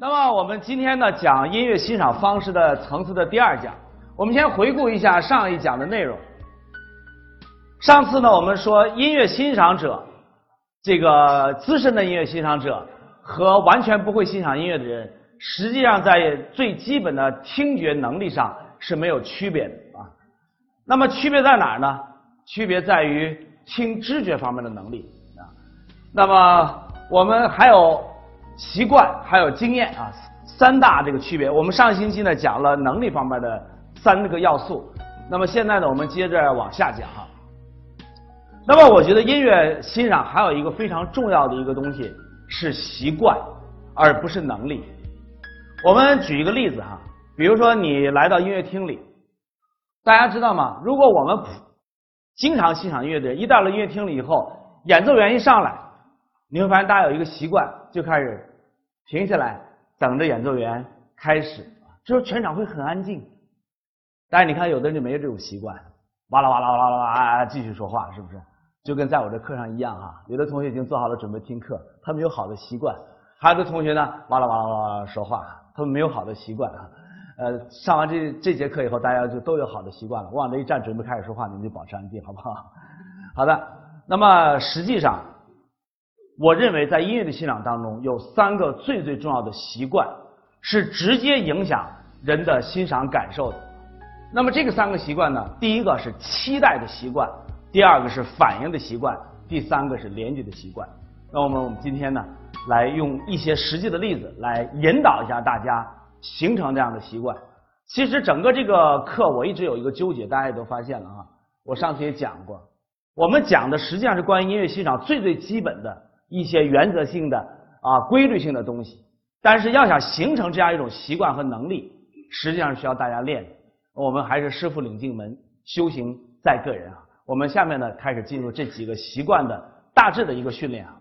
[0.00, 3.74] 那么我们今天呢讲音乐欣赏方式的层次的第二讲，
[4.14, 6.16] 我们先回顾一下上一讲的内容。
[7.80, 10.00] 上次呢我们说音乐欣赏者，
[10.84, 12.86] 这个资深的音乐欣赏者
[13.20, 20.06] 和完全不会欣赏音乐的人，实际上在最基本的听觉能力上是没有区别的啊。
[20.86, 21.98] 那么区别在哪儿呢？
[22.46, 25.42] 区别在于听知觉方面的能力啊。
[26.12, 28.00] 那么我们还有。
[28.58, 30.12] 习惯还有经验啊，
[30.44, 31.48] 三大这个区别。
[31.48, 34.84] 我们上星期呢讲了能力方面的三个要素，
[35.30, 37.26] 那么现在呢我们接着往下讲哈。
[38.66, 42.12] 那么我觉得音乐欣赏还有一个非常重要的一个东西
[42.48, 43.38] 是习惯，
[43.94, 44.84] 而不是能力。
[45.84, 46.98] 我们举一个例子哈，
[47.36, 48.98] 比如说你来到音乐厅里，
[50.02, 50.80] 大家知道吗？
[50.84, 51.38] 如果我们
[52.34, 54.52] 经常欣赏音乐的人，一到了音乐厅里以后，
[54.86, 55.78] 演奏员一上来，
[56.50, 58.44] 你会发现大家有一个习惯，就开始。
[59.08, 59.58] 停下来，
[59.98, 60.84] 等着演奏员
[61.16, 61.64] 开始。
[62.04, 63.26] 这时候全场会很安静。
[64.30, 65.74] 但是你看，有的人就没有这种习惯，
[66.28, 68.38] 哇啦哇啦哇啦哇啦，继续说话，是不是？
[68.84, 70.22] 就跟在我这课上一样啊。
[70.26, 72.94] 有的同学已经做好了准备听课，他们有好的习惯；
[73.38, 76.90] 还有的同学呢，哇啦哇啦哇啦说话，他们没有好的习惯啊。
[77.38, 80.28] 呃，上完这这节课以后，大家就都有好的习惯了。
[80.30, 82.70] 我往这一站，准备开始说话，你们就保持安静，好不好？
[83.34, 83.58] 好的。
[84.06, 85.24] 那么实际上。
[86.38, 90.08] 我认为在音乐的欣赏当中，有三个最最重要的习惯
[90.60, 91.84] 是直接影响
[92.22, 93.58] 人的欣赏感受的。
[94.32, 97.28] 那么这个三个习惯呢，第一个是期待的习惯，
[97.72, 100.88] 第二个是反应的习惯，第三个是连接的习惯。
[101.32, 102.24] 那我们我们今天呢，
[102.68, 105.84] 来用一些实际的例子来引导一下大家
[106.20, 107.36] 形成这样的习惯。
[107.86, 111.26] 其实整个这个课我一直有一个纠结，大家也都发现了啊。
[111.64, 112.62] 我上次也讲过，
[113.16, 116.04] 我们讲的实际上是关于音乐欣赏最最基本的。
[116.28, 117.38] 一些原则性的
[117.82, 119.04] 啊规律性的东西，
[119.40, 121.92] 但是要想形成这样一种习惯和能力，
[122.30, 123.46] 实际上需要大家练。
[123.94, 126.98] 我们还是师傅领进门，修行在个人啊。
[127.26, 129.62] 我们下面呢开始进入这几个习惯的
[129.92, 130.96] 大致的一个训练啊。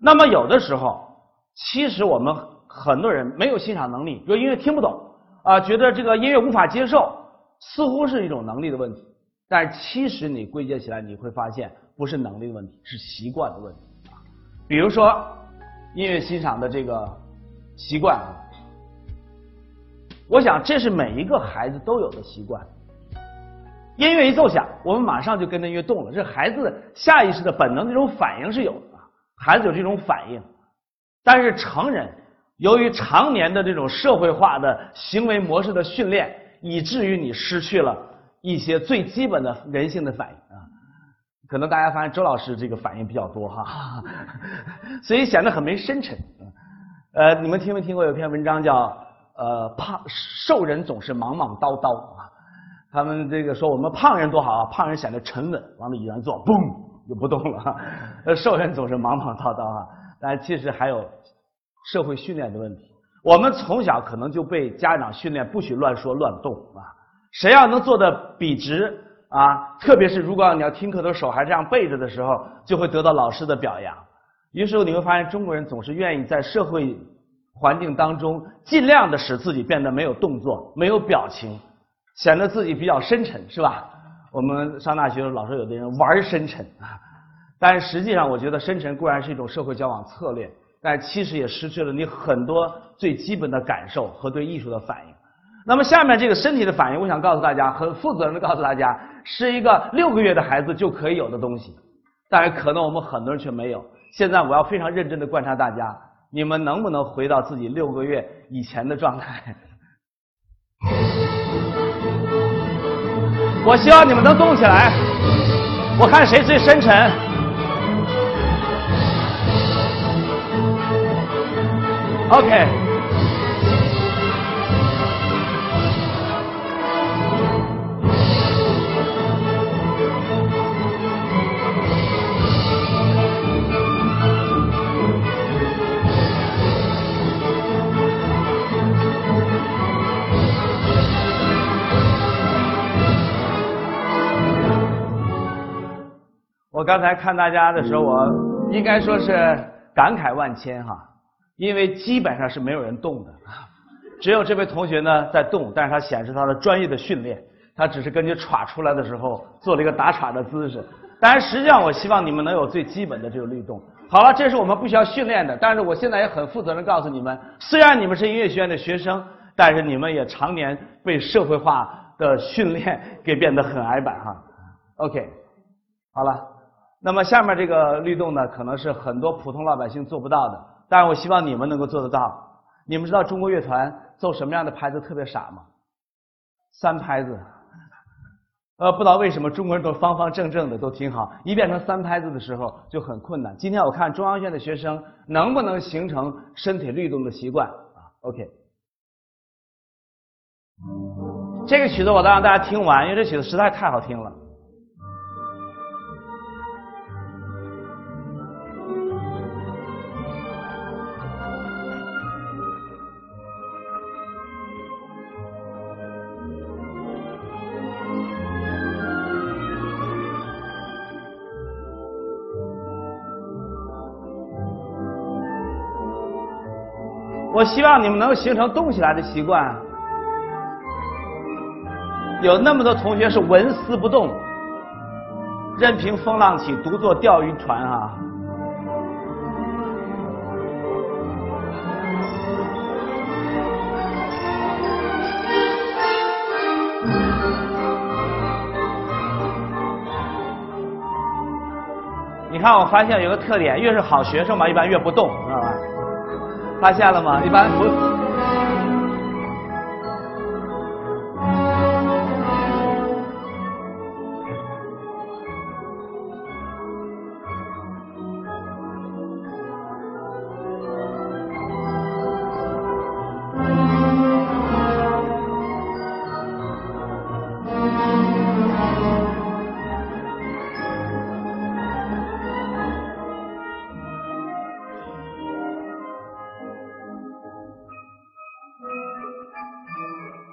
[0.00, 1.06] 那么有的时候，
[1.54, 2.34] 其实我们
[2.68, 5.00] 很多人没有欣赏能力，比如音乐听不懂
[5.44, 7.16] 啊，觉得这个音乐无法接受，
[7.60, 9.02] 似乎是一种能力的问题。
[9.48, 11.70] 但其实你归结起来，你会发现。
[11.98, 14.20] 不是能力的问题，是习惯的问题啊。
[14.68, 15.26] 比如说
[15.94, 17.08] 音乐欣赏的这个
[17.74, 18.36] 习惯啊，
[20.28, 22.62] 我想这是每一个孩子都有的习惯。
[23.96, 28.98] 音乐一奏响，我们马上就跟着音乐动了，这孩子下意识的本能这种反应是有的，
[29.38, 30.38] 孩子有这种反应。
[31.24, 32.06] 但是成人
[32.58, 36.30] 由于常年的这种社会化的行为模式的训练，
[36.60, 37.96] 以至于你失去了
[38.46, 40.62] 一些最基本的人性的反应啊。
[41.48, 44.00] 可能大家发现周老师这个反应比较多哈，
[45.02, 46.16] 所以显得很没深沉。
[47.14, 48.96] 呃，你们听没听过有篇文章叫
[49.36, 52.30] 呃胖瘦人总是忙忙叨叨啊？
[52.92, 57.76] 他们这个说我们胖人多好啊，胖人显得沉稳，往那一坐，嘣就不动了。
[58.26, 59.86] 呃， 瘦人总是忙忙叨叨啊，
[60.20, 61.04] 但其实还有
[61.90, 62.92] 社会训练的问题。
[63.24, 66.94] 我们从小可能就被家长训练不许乱说乱动啊，
[67.40, 69.02] 谁要能做的笔直。
[69.28, 73.94] 啊，特别是如果你要听课的手还这样背着的时候，就会得到老师的表扬。
[74.52, 76.96] 于是你会发现，中国人总是愿意在社会
[77.52, 81.58] 环境当中尽量的使自己变得没有动作、没有表情，
[82.14, 83.90] 显得自己比较深沉，是吧？
[84.32, 86.96] 我们上大学的时候老说有的人玩深沉啊，
[87.58, 90.48] 但实际上我觉得深沉固然是一种社会交往策略，
[90.80, 95.14] 但其实也失去了你很多最基本的感受和对艺术的反应。
[95.68, 101.74] 那么下面这个身体的反应，我想告诉大家，很负责任的告诉大家，是一个六个月的孩子就可以有的东西，
[102.30, 103.84] 但是可能我们很多人却没有。
[104.12, 105.92] 现在我要非常认真的观察大家，
[106.30, 109.56] 你们能不能回到自己六个月以前的状态？
[113.66, 114.92] 我希望你们能动起来，
[116.00, 117.10] 我看谁最深沉。
[122.30, 122.85] OK。
[146.86, 149.32] 刚才看大家的时候，我应该说是
[149.92, 150.96] 感慨万千哈，
[151.56, 153.32] 因为基本上是没有人动的，
[154.22, 157.42] 只有这位同学呢在动，但是他显示他的专业的训练，
[157.74, 160.82] 他只是根据歘出来的时候做了一个打歘的姿势，
[161.20, 163.82] 但是实际上我希望你们能有最基本的这个律动。
[164.08, 169.20] 好了，这是我们不需要训练的，但是我现在也很负责任告诉你们，虽然你们是音乐学院的学生，
[169.56, 174.36] 但是你们也常年被社会化的训练给变得很矮板哈。
[174.98, 175.28] OK，
[176.14, 176.40] 好了，
[177.00, 182.42] 那么下面这个律动呢，可能是很多普通老百姓做不到的，但是我希望你们能够做得到。
[182.86, 185.62] 你们知道中国乐团奏什么样的拍子特别傻吗？
[186.72, 187.38] 三拍子。
[188.78, 193.56] 呃，不知道为什么中国人都方方正正的都挺好，一变成三拍子的时候就很困难。
[193.56, 198.50] 今天我看中央院的学生能不能形成身体律动的习惯啊？OK，
[201.66, 204.30] 这个曲子我都让大家听完，因为这曲子实在太好听了。
[227.56, 229.74] 我希望你们能形成动起来的习惯。
[232.42, 234.30] 有那么多同学是纹丝不动，
[235.78, 238.12] 任凭风浪起，独坐钓鱼船啊！
[252.50, 255.65] 你看，我发现有个特点，越是好学生嘛，一般越不动，啊？
[256.80, 257.42] 发现了吗？
[257.44, 258.05] 一般不。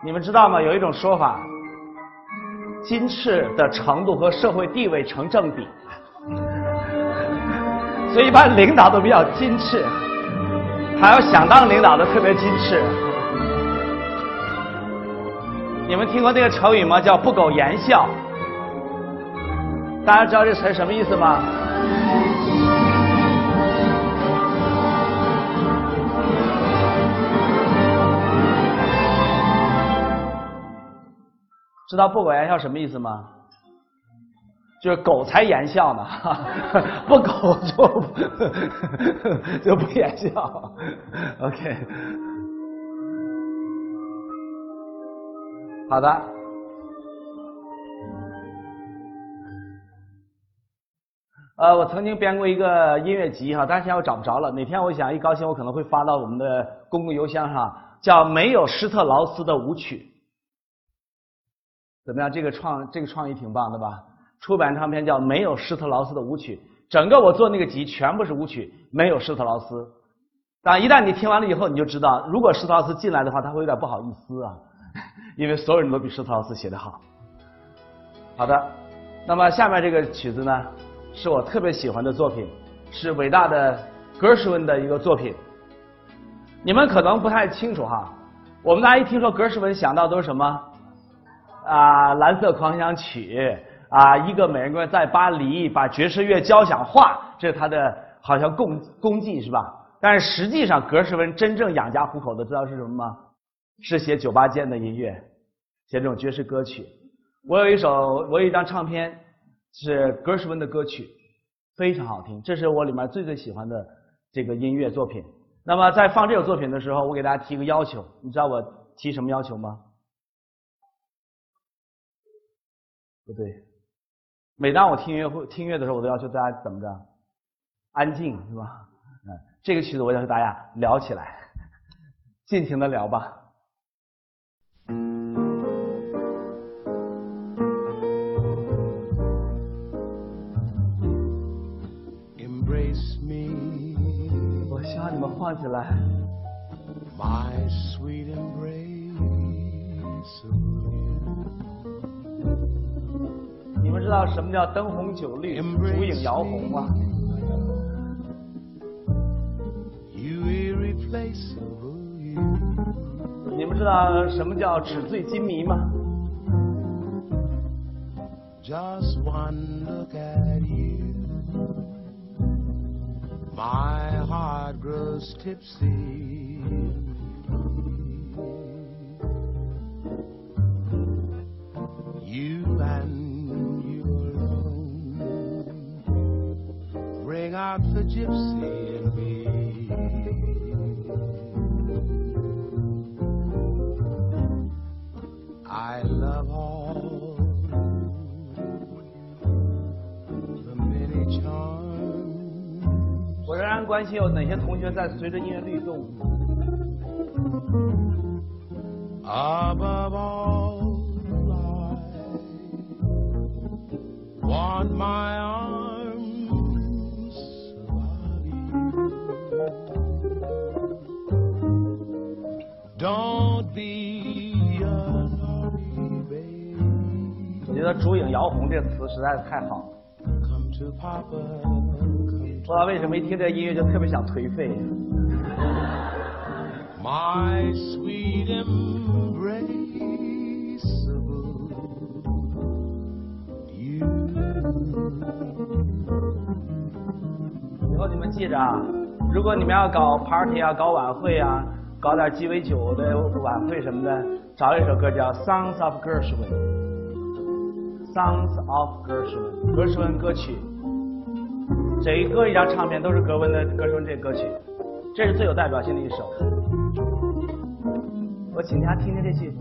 [0.06, 0.62] 你们知道吗？
[0.62, 1.40] 有一种说法，
[2.84, 5.66] 金翅的程度和社会地位成正比，
[8.12, 9.86] 所以一般领导都比较金翅，
[11.00, 12.84] 还有想当领导的特别金翅。
[15.88, 17.00] 你们听过那个成语吗？
[17.00, 18.06] 叫不苟言笑。
[20.06, 21.40] 大家知道这词什么意思吗？
[31.94, 33.24] 知道不苟言笑什么意思吗？
[34.82, 36.04] 就是狗才言笑呢，
[37.08, 38.04] 不苟就
[39.64, 40.32] 就不言笑。
[41.40, 41.78] OK，
[45.88, 46.22] 好的。
[51.58, 54.50] 呃，我曾经编过一个音乐集哈，但是现在我找不着了。
[54.50, 60.10] 哪天我想一高兴，我可能会发到我们的公共邮箱上，叫《没有施特劳斯的舞曲》。
[62.06, 62.32] 怎么样？
[62.32, 64.04] 这个创这个创意挺棒的吧？
[64.40, 66.56] 出版唱片叫《没有施特劳斯的舞曲》，
[66.90, 69.88] 整个我做那个集全部是舞曲，没有施特劳斯。
[70.62, 74.54] 但一旦你听完了以后，你就知道，如果施特劳斯进来的话，他会有点不好意思啊，
[75.38, 77.00] 因为所有人都比施特劳斯写的好。
[78.36, 78.72] 好的，
[79.26, 80.66] 那么下面这个曲子呢，
[81.14, 82.50] 是我特别喜欢的作品，
[82.92, 83.80] 是伟大的
[84.20, 85.34] 格什温的一个作品。
[86.64, 88.12] 你们可能不太清楚哈，
[88.62, 90.60] 我们大家一听说格什温想到都是什么？
[91.66, 93.58] 啊，蓝色狂想曲
[93.90, 99.60] 啊，一个美人归在巴黎把爵士乐交响化，这是他的好像功功绩是吧？
[100.02, 103.18] 但是实际上，格什温真正养家糊口的，知道是什么吗？
[103.82, 105.14] 是写酒吧间的音乐，
[105.88, 106.86] 写这种爵士歌曲。
[107.48, 109.18] 我有一首，我有一张唱片
[109.74, 111.10] 是格什温的歌曲，
[111.78, 113.86] 非常好听，这是我里面最最喜欢的
[114.32, 115.24] 这个音乐作品。
[115.66, 118.62] 那么在放这首作品的时候，我给大家提个要求，你知道我
[118.98, 119.80] 提什么要求吗？
[123.26, 123.64] 不对，
[124.58, 127.06] 每当我听音乐会听音乐的时候，我都要求大家怎么着？
[127.94, 128.88] 安静是吧？
[129.26, 131.38] 嗯，这个曲子我要求大家聊起来，
[132.46, 133.40] 尽情的聊吧。
[142.38, 145.94] Embrace me，我希望你们晃起来。
[147.18, 148.74] My sweet embrace。
[153.94, 156.96] 你们知道什么叫灯红酒绿、烛影摇红吗？
[163.56, 165.92] 你们知道什么叫纸醉金迷吗
[173.56, 177.03] ？My heart grows tipsy.
[187.82, 189.48] The gypsy in me.
[195.66, 197.36] I love all
[200.64, 202.86] the many charms
[203.48, 206.08] 我仍然关心有哪些同学在随着音乐律动。
[209.24, 211.04] Above all,
[214.42, 215.83] I want my arms
[227.94, 229.86] 得“烛影摇红”这个词实在是太好了。
[232.66, 234.72] 不知道为什么一听这音乐就特别想颓废。
[237.04, 239.44] My sweet embraceable
[243.74, 244.08] you.
[247.92, 248.82] 以后你们记着啊，
[249.34, 251.66] 如果你们要搞 party 啊、搞晚会啊、
[252.00, 256.48] 搞点鸡尾酒的晚会什么的，找一首歌叫《Songs of Gershwin》，
[258.14, 260.56] 《Songs of Gershwin》，格什温歌曲。
[262.04, 264.46] 整一个一张唱片都是格温的格什温这歌曲，
[265.16, 266.18] 这是最有代表性的一首。
[268.54, 269.52] 我请大家听听这句。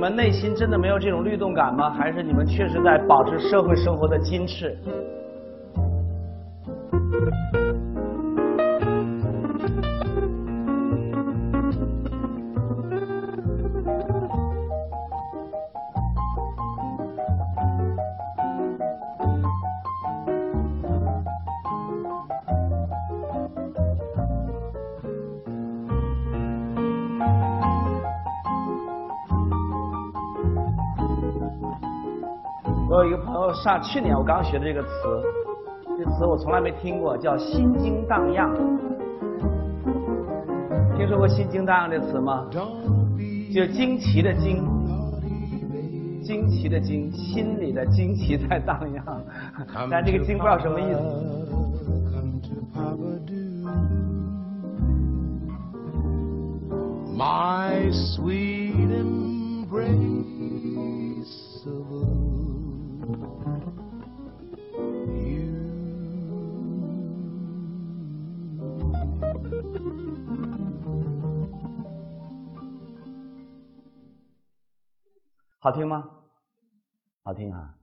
[0.00, 1.90] 你们内心真的没有这种律动感吗？
[1.90, 4.74] 还是你们确实在保持社会生活的矜持？
[32.90, 34.88] 我有一个朋友上去年我刚学的这个词，
[35.96, 38.52] 这词我从来没听过，叫心惊荡漾。
[40.96, 42.48] 听说过心惊荡漾这词吗？
[43.54, 44.64] 就惊奇的惊，
[46.20, 49.04] 惊奇的惊，心里的惊奇在荡漾。
[49.88, 50.98] 但这个惊不知道什么意思。
[57.16, 60.39] My sweet embrace.
[75.60, 76.02] 好听吗？
[77.22, 77.74] 好听啊！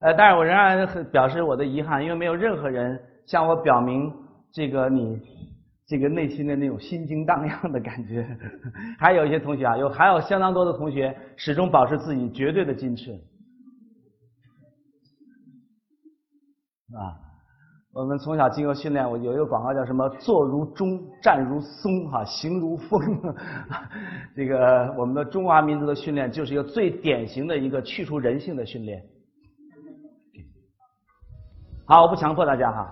[0.00, 4.10] 呃，但是我仍然很表示我的遗憾，因为没有任何人向我表明
[4.50, 5.20] 这个你
[5.86, 8.26] 这个内心的那种心惊荡漾的感觉。
[8.98, 13.12] 还有一些同学啊，有还有相当多的同学始终保持自己绝对的矜持
[16.96, 17.20] 啊。
[17.96, 23.00] 我们从小经过训练，我有一个广告叫什么“坐如钟，站如松，哈，行如风”。
[24.36, 29.02] 这个我们的中华民族的训练就是一个最典型的一个去除人性的训练。
[31.86, 32.86] 好，我不强迫大家哈。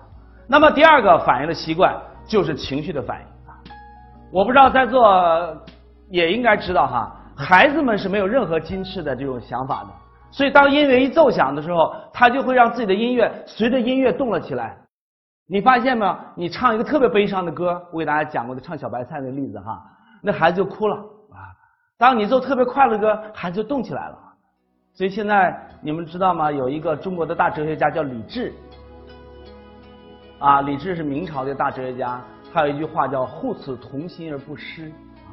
[0.47, 1.95] 那么第二个反应的习惯
[2.25, 3.53] 就是情绪的反应啊。
[4.31, 5.55] 我不知道在座
[6.09, 9.89] 也应该知道哈，孩子们是没有任何矜持的这种想法的，
[10.31, 14.75] 所以当音乐一奏响的时候，他就会让自己的音乐随着音乐动了起来。
[15.47, 16.15] 你发现没有？
[16.35, 19.83] 你唱一个特别悲伤的歌，我给大家讲过的唱小白菜的例子哈，
[20.21, 21.53] 那孩子就哭了啊。
[21.97, 24.17] 当你奏特别快乐的歌，孩子就动起来了。
[24.93, 26.51] 所以现在你们知道吗？
[26.51, 28.53] 有一个中国的大哲学家叫李治，
[30.39, 32.19] 啊，李治是明朝的大哲学家，
[32.51, 34.87] 他有一句话叫“护此童心而不失”。
[35.27, 35.29] 啊，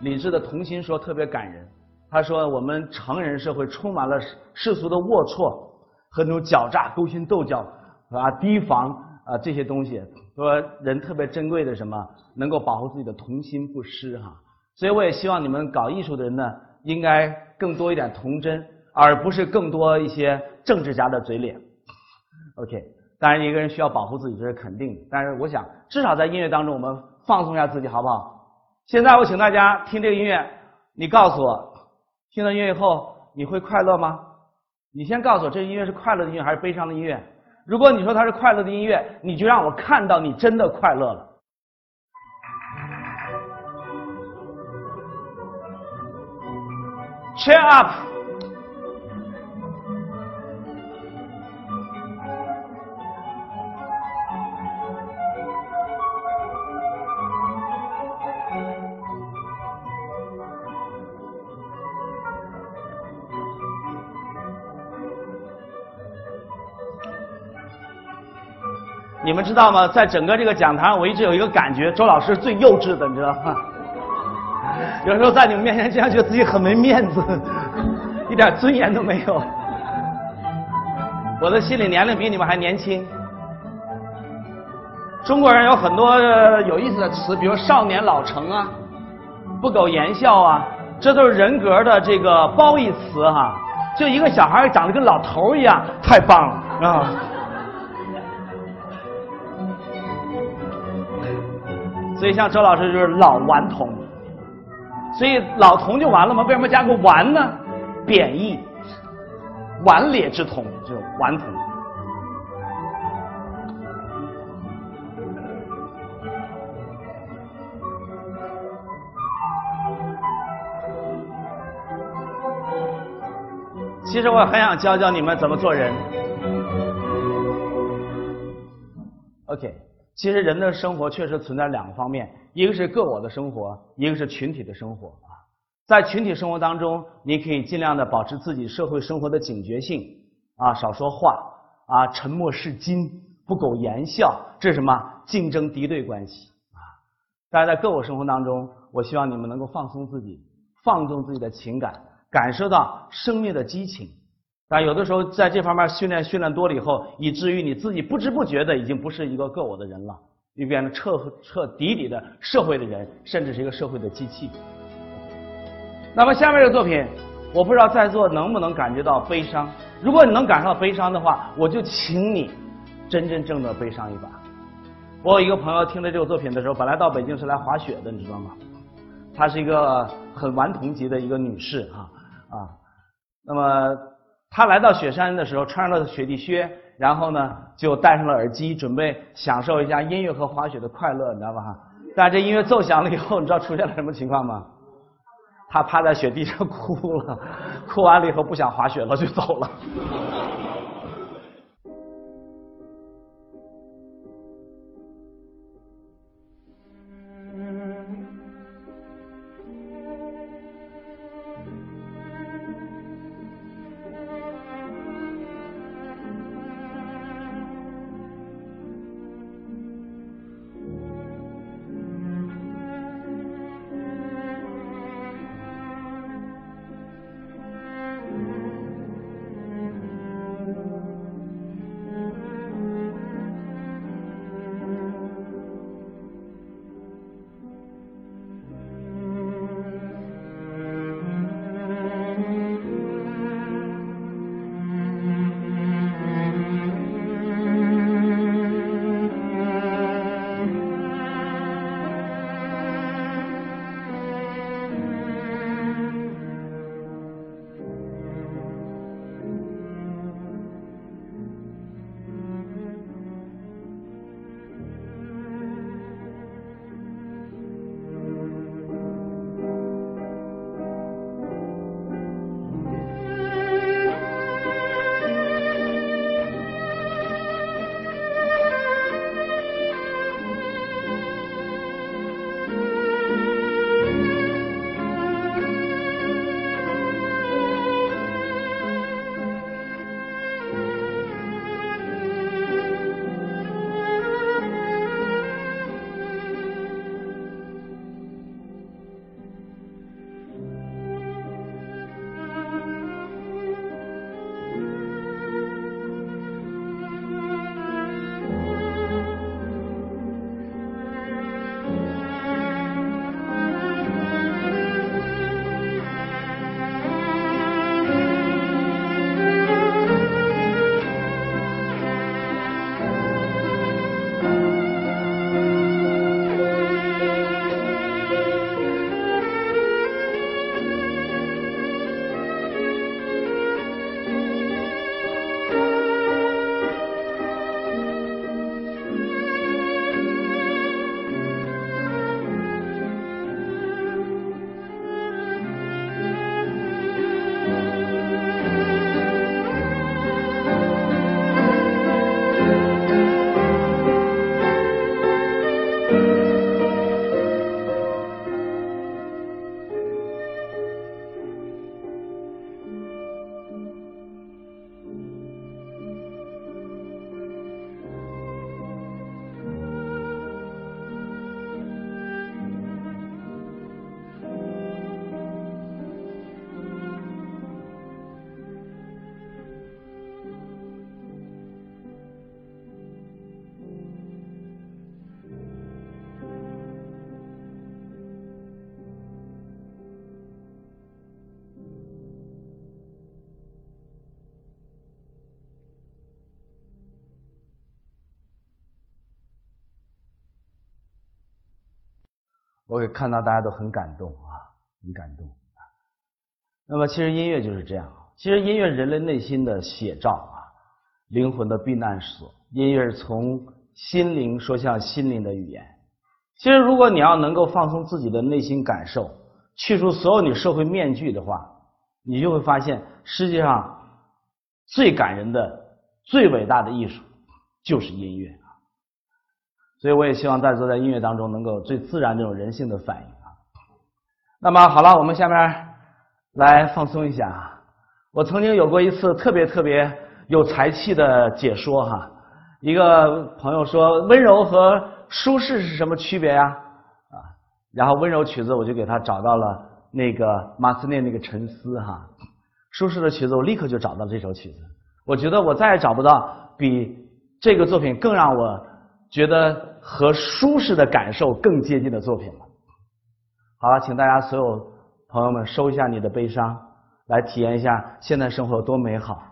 [0.00, 1.64] 李治的童心说特别感人，
[2.10, 4.18] 他说我们成人社会充满了
[4.54, 5.50] 世俗的龌龊
[6.10, 7.64] 和那种狡诈、勾心斗角
[8.10, 10.02] 啊、提防啊这些东西。
[10.34, 14.34] 说人特别珍贵的什么，能够保护自己的童心不失哈。
[14.74, 16.54] 所以我也希望你们搞艺术的人呢，
[16.84, 17.28] 应该
[17.58, 21.58] 更多一点童真，而不是更多一些政治家的嘴脸。
[22.56, 22.82] OK，
[23.18, 26.94] 当然一个人需要保护自己这是肯定的，但是我想至少在音乐当中我们
[27.26, 28.34] 放松一下自己，好不好？
[28.86, 30.46] 现在我请大家听这个音乐，
[30.94, 31.72] 你告诉我，
[32.30, 34.20] 听到音乐以后你会快乐吗？
[34.92, 37.22] 你先告诉我，这音乐是快乐的音乐还是悲伤的音乐？
[37.66, 41.28] 如果你说它是快乐的音乐，你就让我看到你真的快乐了。
[47.36, 48.15] Cheer up！
[69.36, 69.86] 你们知道吗？
[69.86, 73.54] 在整个这个讲堂，我一直有一个感觉，周老师最幼稚的，你知道吗？
[75.04, 77.22] 有时候在你们面前，这样觉得自己很没面子，
[78.30, 79.42] 一点尊严都没有。
[81.42, 83.06] 我的心理年龄比你们还年轻。
[85.22, 86.18] 中国人有很多
[86.62, 88.66] 有意思的词，比如“少年老成”啊
[89.60, 90.64] ，“不苟言笑”啊，
[90.98, 93.54] 这都是人格的这个褒义词哈。
[93.98, 96.48] 就一个小孩长得跟老头一样，太棒
[96.80, 97.10] 了啊！
[102.18, 103.92] 所以像周老师就是老顽童，
[105.18, 106.42] 所以老童就完了吗？
[106.44, 107.52] 为什么加个顽呢？
[108.06, 108.58] 贬义，
[109.84, 111.46] 顽劣之童就是顽童。
[124.04, 125.92] 其实我很想教教你们怎么做人。
[129.46, 129.85] OK。
[130.16, 135.28] 其实人的生活确实存在两个方面，一个是个我的生活，一个是群体的生活啊。
[135.86, 140.02] 在群体生活当中，你可以尽量的保持自己社会生活的警觉性
[140.56, 141.36] 啊，少说话
[141.86, 143.08] 啊，沉默是金，
[143.46, 145.22] 不苟言笑，这是什么？
[145.26, 146.80] 竞争敌对关系啊。
[147.50, 150.40] 但是在个我生活当中，我希望你们能够放松自己，
[150.82, 151.92] 放纵自己的情感，
[152.30, 154.08] 感受到生命的激情。
[154.68, 160.18] 但有的时候在这方面训练训练多了以后，以至于你自己不知不觉的已经不是一个个我的人了，
[160.56, 164.50] 你变成彻彻底底的社会的人，甚至是一个社会的机器。
[166.16, 167.06] 那么下面这个作品，
[167.54, 169.70] 我不知道在座能不能感觉到悲伤。
[170.02, 172.50] 如果你能感受到悲伤的话，我就请你
[173.08, 174.28] 真真正正悲伤一把。
[175.22, 178.50] 我有一个朋友听了这个作品的时候，本来到北京是来滑雪的，你知道吗？
[179.32, 182.10] 她是一个很顽童级的一个女士啊
[182.50, 182.68] 啊，
[183.44, 183.96] 那么。
[184.56, 186.66] 他来到雪山的时候，穿上了雪地靴，
[186.96, 191.76] 然后呢，就戴上了耳机，准备享受一下音乐和滑雪的快乐，你知道吧？
[192.16, 194.64] 但这音乐奏响了以后，你知道出现了什么情况吗？
[195.68, 197.38] 他趴在雪地上 哭了，
[197.86, 199.70] 哭完了以后不想滑雪了，就走了。
[402.86, 404.54] 我也看到大家都很感动啊，
[405.02, 405.46] 很感动。
[406.88, 408.12] 那么，其实音乐就是这样。
[408.36, 410.54] 其实音乐人类内心的写照啊，
[411.28, 412.54] 灵魂的避难所。
[412.70, 415.84] 音乐是从心灵说向心灵的语言。
[416.58, 419.30] 其实，如果你要能够放松自己的内心感受，
[419.76, 421.68] 去除所有你社会面具的话，
[422.22, 424.00] 你就会发现世界上
[424.86, 427.22] 最感人的、最伟大的艺术
[427.82, 428.58] 就是音乐。
[430.06, 433.50] 所以，我也希望在座在音乐当中能够最自然这种人性的反应啊。
[434.60, 435.84] 那么，好了，我们下面
[436.54, 437.80] 来放松一下啊。
[438.32, 440.08] 我曾经有过一次特别特别
[440.46, 442.30] 有才气的解说哈。
[442.80, 446.68] 一个朋友说：“温柔和舒适是什么区别呀？”
[447.34, 447.42] 啊，
[447.92, 452.24] 然后温柔曲子我就给他找到了那个马斯内那个沉思哈。
[452.92, 454.78] 舒适的曲子我立刻就找到这首曲子。
[455.26, 457.12] 我觉得我再也找不到比
[457.60, 458.85] 这个作品更让我
[459.30, 462.60] 觉得和舒适的感受更接近的作品了。
[463.78, 464.92] 好了，请大家所有
[465.28, 466.80] 朋友们收一下你的悲伤，
[467.26, 469.42] 来体验一下现在生活有多美好。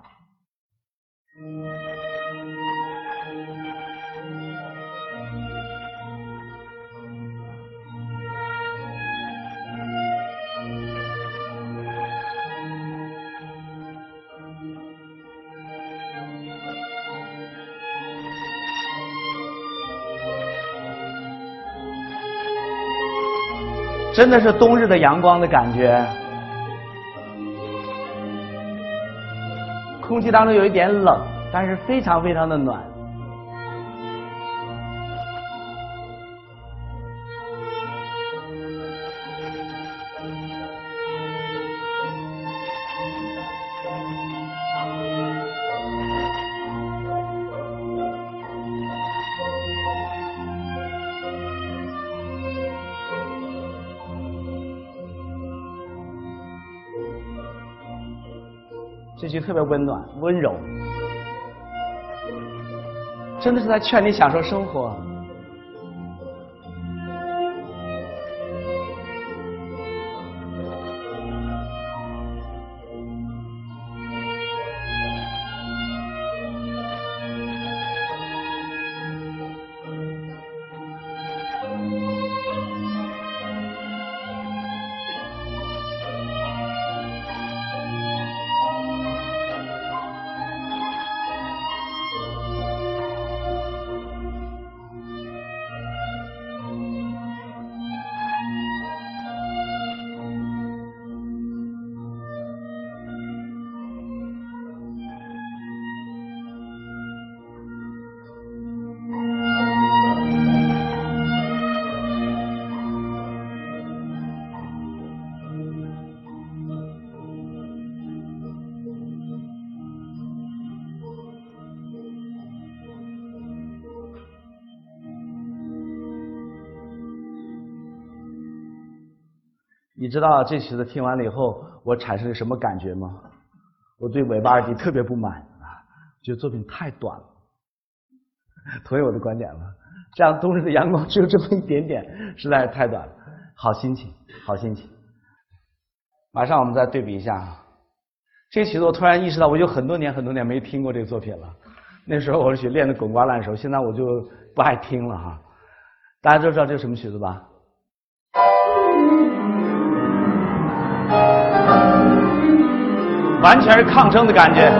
[24.14, 26.00] 真的是冬日的阳光的感觉，
[30.00, 31.20] 空气当中有一点冷，
[31.52, 32.80] 但是非常非常的暖。
[59.46, 60.54] 特别温暖、温柔，
[63.40, 64.96] 真的是在劝你享受生活。
[130.04, 133.18] 你知道这曲子听完了以后，我产生了什么感觉吗？
[133.98, 135.80] 我对韦巴尔迪特别不满啊，
[136.22, 137.24] 觉得作品太短了。
[138.84, 139.60] 同意我的观点吗？
[140.14, 142.04] 这样冬日的阳光只有这么一点点，
[142.36, 143.12] 实在是太短了。
[143.56, 144.12] 好心情，
[144.44, 144.90] 好心情。
[146.32, 147.64] 马上我们再对比一下啊，
[148.50, 151.48] 这个曲子我突然意识到，我有很多年很多年没听过这个作品了。
[152.04, 154.04] 那时候我是练的滚瓜烂熟，现在我就
[154.54, 155.40] 不爱听了哈。
[156.20, 157.42] 大家都知道这是什么曲子吧？
[163.44, 164.72] 完全是抗争的感觉，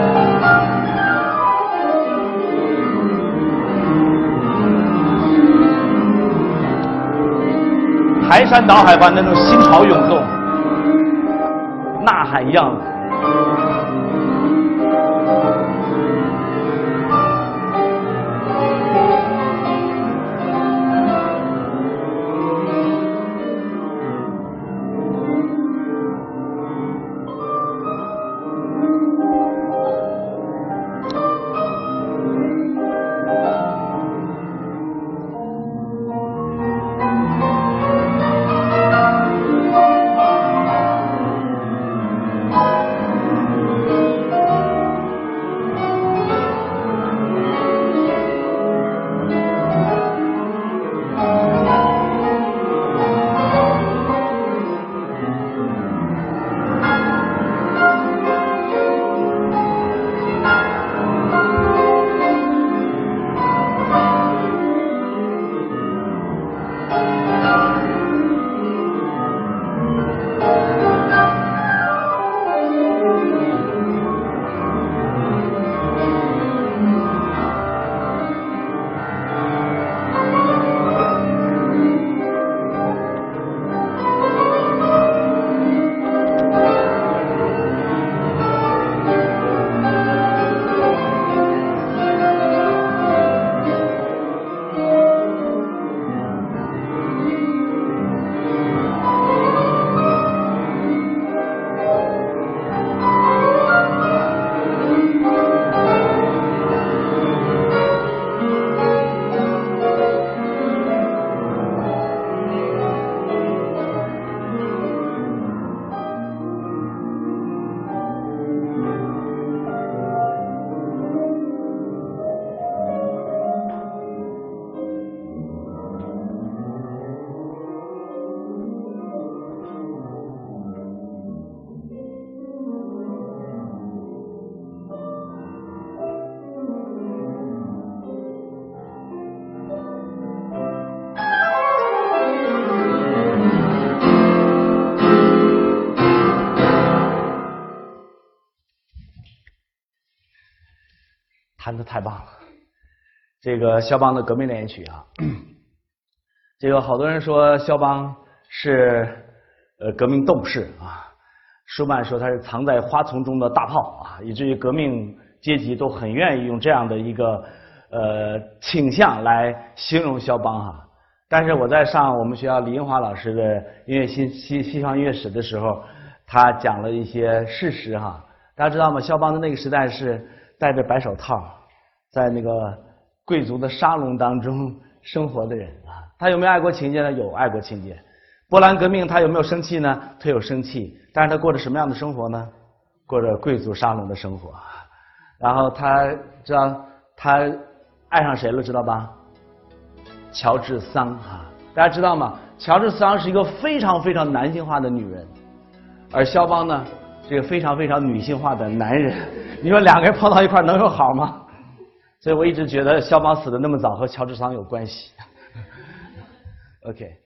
[8.27, 10.17] 排山倒海般那种心潮涌动，
[12.03, 12.75] 呐喊一样。
[12.75, 12.94] 的
[151.85, 152.25] 太棒了。
[153.41, 155.05] 这个肖邦的革命练习曲啊，
[156.59, 158.15] 这个好多人说肖邦
[158.49, 159.07] 是
[159.79, 161.05] 呃革命斗士啊，
[161.67, 167.43] 舒曼说他是藏在花丛中的大炮啊，以至于革命阶级都很愿意用这样的一个
[167.91, 170.81] 呃倾向来形容肖邦哈。
[171.29, 173.43] 但是我在上我们学校李英华老师的
[173.85, 175.83] 音乐西西西方音乐史的时候，
[176.25, 178.23] 他讲了一些事实哈。
[178.55, 178.99] 大家知道吗？
[179.01, 180.25] 肖邦的那个时代是
[180.57, 181.43] 戴着白手套，
[182.15, 182.73] 在那个
[183.25, 185.99] 贵族的沙龙当中生活的人啊。
[186.17, 187.11] 他有没有爱国情节呢？
[187.11, 187.99] 有爱国情节。
[188.49, 190.01] 波兰革命他有没有生气呢？
[190.17, 192.47] 他有生气，但是他过着什么样的生活呢？
[193.05, 194.53] 过着贵族沙龙的生活。
[195.37, 196.07] 然后他
[196.45, 196.85] 知道
[197.17, 197.37] 他
[198.07, 198.63] 爱上谁了？
[198.63, 199.11] 知道吧？
[200.31, 201.41] 乔治桑哈，
[201.73, 202.39] 大家知道吗？
[202.57, 205.27] 乔治桑是一个非常非常男性化的女人，
[206.13, 206.85] 而肖邦呢？
[207.27, 209.17] 这个非常非常女性化的男人，
[209.61, 211.41] 你说两个人碰到一块能有好吗？
[212.25, 215.11] 所以我一直觉得肖邦死的那么早和乔治桑有关系。
[216.81, 217.24] OK。